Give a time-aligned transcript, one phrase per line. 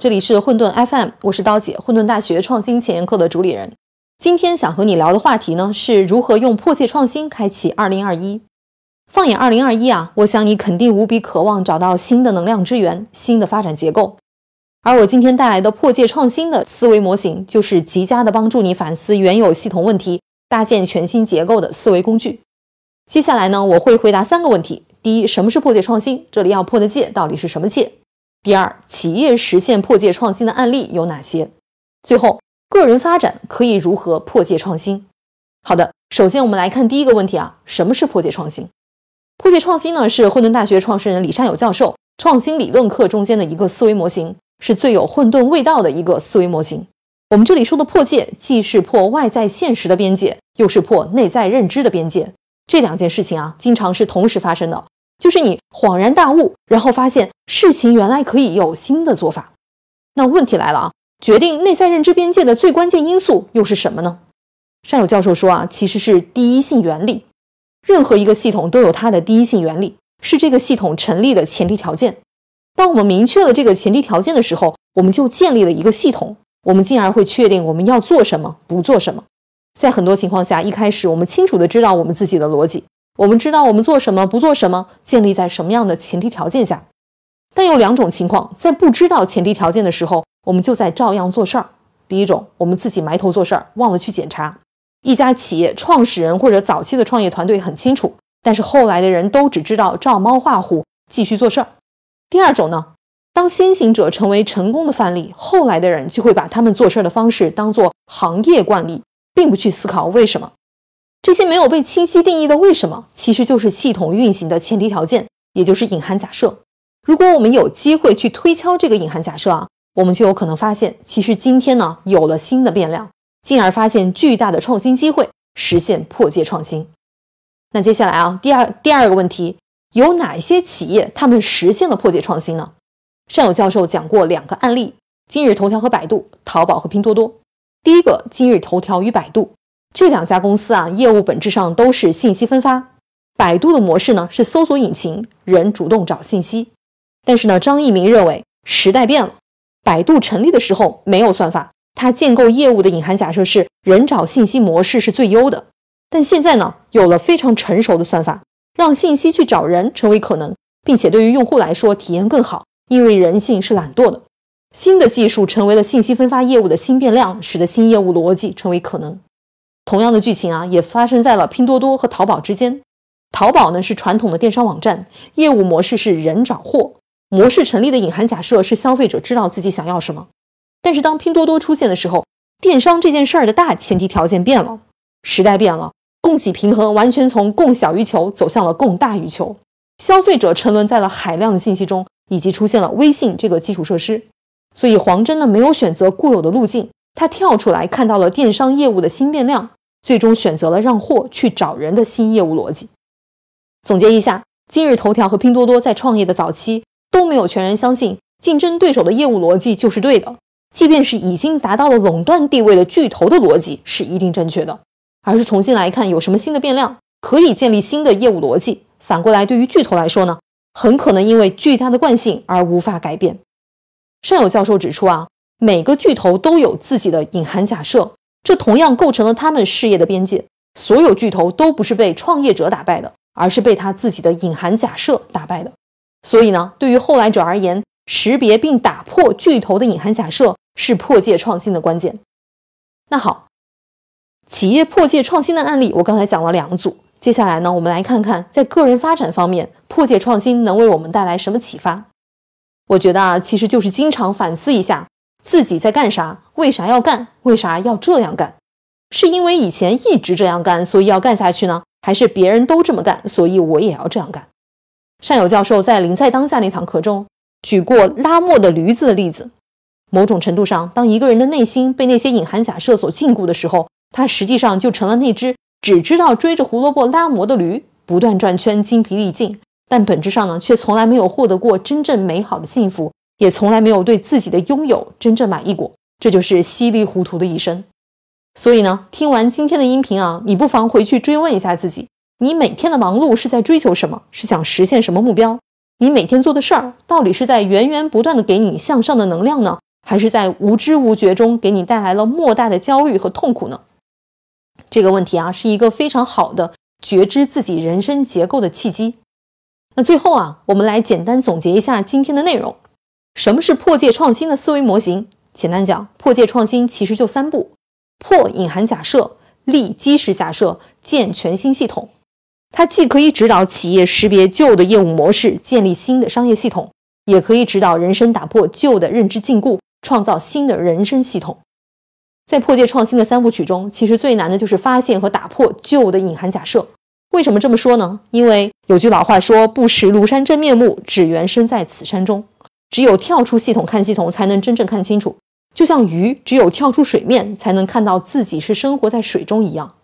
[0.00, 3.74] 这里是混沌 FM，我是刀姐，混沌大学创新前沿课的主理人。
[4.18, 8.40] 今天想和你聊的话题呢，是如何用迫切创新开启2021。
[9.12, 14.16] 放眼2021啊，我想你肯定无比渴望找到新的能量之源、新的发展结构。
[14.80, 22.40] 而我今天带来的破界创新的思维模型，就是极佳的帮助你反思原有系统问题、搭建全新结构的思维工具。
[23.04, 26.24] 接下来呢，我会回答三个问题：第一，什么是破界创新？
[26.30, 27.92] 这里要破的戒到底是什么戒？
[28.42, 31.50] 第二，企业实现破界创新的案例有哪些？
[32.02, 32.40] 最后，
[32.70, 35.04] 个人发展可以如何破界创新？
[35.62, 38.68] 好的，首先我们来看第一个问题啊，什么是破界创新？
[39.36, 46.86] 破界创新呢，是混沌大学创始人李善友教授创新理论课中间的一个思维模型，是最有混沌味道的一个思维模型。
[47.28, 52.32] 我们这里说的破界，既是破外在现实的边界，又是破内在认知的边界。
[52.66, 54.86] 这两件事情啊，经常是同时发生的。
[55.20, 59.52] 就是你恍然大悟，然后发现事情原来可以有新的做法。
[60.14, 64.18] 那问题来了啊，决定内在认知边界的最关键因素又是什么呢？
[64.88, 67.26] 善友教授说啊，其实是第一性原理。
[67.86, 72.16] 任何一个系统都有它的第一性原理，是这个系统成立的前提条件。
[72.74, 79.24] 当我们明确了这个前提条件的时候，我们就建立了一个系统，我们进而会确定我们要做什么，不做什么。
[79.78, 82.84] 在很多情况下，一开始我们清楚的知道我们自己的逻辑。
[83.20, 86.86] 我们知道我们做什么不做什么，建立在什么样的前提条件下。
[87.54, 91.68] 但有两种情况，在不知道前提条件的时候，我们就在照样做事儿。
[92.08, 94.60] 第一种，我们自己埋头做事儿，忘了去检查。
[95.02, 101.66] 一家企业创始人或者早期的创业团队很清楚，但是后来的人都只知道照猫画虎，继续做事儿。
[102.30, 102.86] 第二种呢，
[103.34, 109.02] 当先行者成为成功的范例，后来的人就会把他们做事儿的方式当做行业惯例，
[109.34, 110.52] 并不去思考为什么。
[111.30, 116.58] 这些没有被清晰定义的为什么，其实就是系统运行的前提条件，也就是隐含假设。
[117.06, 123.08] 如果我们有机会去推敲这个隐含假设啊，我们就有可能发现，其实今天呢有了新的变量，
[123.42, 126.88] 进而发现巨大的创新机会，实现破界创新。
[127.70, 129.56] 那接下来啊，第二第二个问题，
[129.94, 132.72] 有哪些企业他们实现了破界创新呢？
[133.28, 134.94] 善友教授讲过两个案例：
[135.30, 137.34] 今日头条和百度，淘宝和拼多多。
[137.84, 139.52] 第一个，今日头条与百度。
[139.94, 142.90] 这两家公司啊，业务本质上都是信息分发。
[143.36, 146.68] 百度的模式呢是搜索引擎，人主动找信息。
[147.24, 149.34] 但是呢，张一鸣认为时代变了。
[149.82, 155.66] 百度成立的时候没有算法，它建构业务的隐含假设是人找信息模式是最优的。
[156.10, 158.42] 但现在呢，有了非常成熟的算法，
[158.74, 164.22] 让信息去找人成为可能，并且对于用户来说体验更好，因为人性是懒惰的。
[164.76, 169.18] 新的技术成为了信息分发业务的新变量，使得新业务逻辑成为可能。
[169.90, 172.80] 同样的剧情啊，也发生在了拼多多和淘宝之间。
[173.32, 176.92] 淘宝呢是传统的电商网站，业务模式是人找货，
[177.28, 180.28] 模式成立的隐含假设是消费者知道自己想要什么。
[180.80, 182.24] 但是当拼多多出现的时候，
[182.62, 184.78] 电商这件事儿的大前提条件变了，
[185.24, 185.90] 时代变了，
[186.20, 189.56] 供给平衡完全从供小于求走向了供大于求，
[189.98, 194.22] 消费者沉沦在了海量的信息中，以及出现了微信这个基础设施。
[194.72, 199.70] 所以黄峥呢没有选择固有的路径，他跳出来看到了电商业务的新变量。
[200.02, 202.88] 最终选择了让货去找人的新业务逻辑。
[203.82, 210.36] 总结一下，今日头条和拼多多在创业的早期都没有全然相信竞争对手的业务逻辑就是对的，
[210.74, 214.80] 即便是已经达到了垄断地位的巨头的逻辑是一定正确的，
[215.22, 218.82] 而是重新来看有什么新的变量可以建立新的业务逻辑。
[218.98, 220.38] 反过来，对于巨头来说呢，
[220.74, 223.38] 很可能因为巨大的惯性而无法改变。
[224.22, 225.26] 善友教授指出啊，
[225.58, 228.12] 每个巨头都有自己的隐含假设。
[228.42, 230.44] 这同样构成了他们事业的边界。
[230.78, 235.72] 所有巨头都不是被创业者打败的，而是被他自己的隐含假设打败的。
[236.22, 242.20] 所以呢，对于后来者而言，识别并打破巨头的隐含假设是破界创新的关键。
[243.08, 243.48] 那好，
[244.46, 246.96] 企业破界创新的案例，我刚才讲了两组。
[247.18, 252.04] 接下来呢，我们来看看在个人发展方面，破界创新能为我们带来什么启发？
[252.86, 255.08] 我觉得啊，其实就是经常反思一下。
[255.42, 256.42] 自己在干啥？
[256.60, 257.26] 为啥要干？
[257.44, 258.54] 为啥要这样干？
[259.10, 261.82] 是因为以前一直这样干，所以要干下去呢？
[262.02, 264.46] 还是别人都这么干，所以我也要这样干？
[265.22, 267.26] 善友教授在《临在当下》那堂课中
[267.62, 269.50] 举过拉磨的驴子的例子。
[270.10, 279.58] 某种程度上，当一个人的内心被那些隐含假设所禁锢的时候，他实际上就成了那只只知道追着胡萝卜拉磨的驴，不断转圈，精疲力尽，
[279.88, 283.10] 但本质上呢，却从来没有获得过真正美好的幸福。
[283.38, 287.82] 也从来没有对自己的拥有真正满意过，这就是稀里糊涂的一生。
[288.54, 292.08] 所以呢，听完今天的音频啊，你不妨回去追问一下自己：
[292.38, 294.22] 你每天的忙碌是在追求什么？
[294.30, 295.58] 是想实现什么目标？
[295.98, 303.80] 你每天做的事儿到底是在源源不断的给你向上的能量呢，还是在无知无觉中给你带来了莫大的焦虑和痛苦呢？
[304.88, 309.14] 这个问题啊，是一个非常好的觉知自己人生结构的契机。
[309.94, 312.76] 那最后啊，我们来简单总结一下今天的内容。
[313.34, 315.28] 什么是破界创新的思维模型？
[315.52, 317.72] 简单讲，破界创新其实就三步：
[318.18, 322.08] 破隐含假设，立基石假设，建全新系统。
[322.72, 326.90] 它既可以指导企业识别旧的业务模式，建立新的商业系统，
[327.24, 331.58] 也可以指导人生打破旧的认知禁锢，创造新的人生系统。
[332.46, 336.86] 在破界创新的三部曲中，其实最难的就是发现和打破旧的隐含假设。
[337.32, 338.20] 为什么这么说呢？
[338.32, 342.42] 因为有句老话说：“不识庐山真面目，只缘身在此山中。”
[342.90, 345.36] 只有跳出系统看系统，才能真正看清楚。
[345.72, 349.94] 就像鱼只有跳出水面，才能看到自己是生活在水中一样。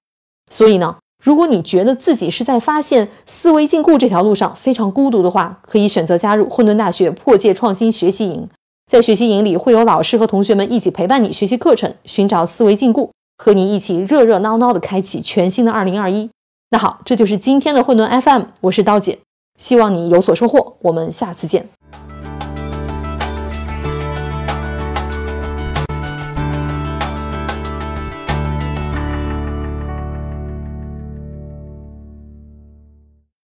[0.51, 0.97] 所以呢？
[1.25, 8.49] 如果你觉得自己是在发现思维禁锢这条路上非常孤独的话，可以选择加入混沌大学破界创新学习营。
[8.87, 16.31] 在学习营里，会有老师和同学们一起陪伴你学习课程，寻找思维禁锢，和你一起热热闹闹的开启全新的二零二一。
[16.71, 19.19] 那好，这就是今天的混沌 FM，我是刀姐，
[19.59, 21.69] 希望你有所收获，我们下次见。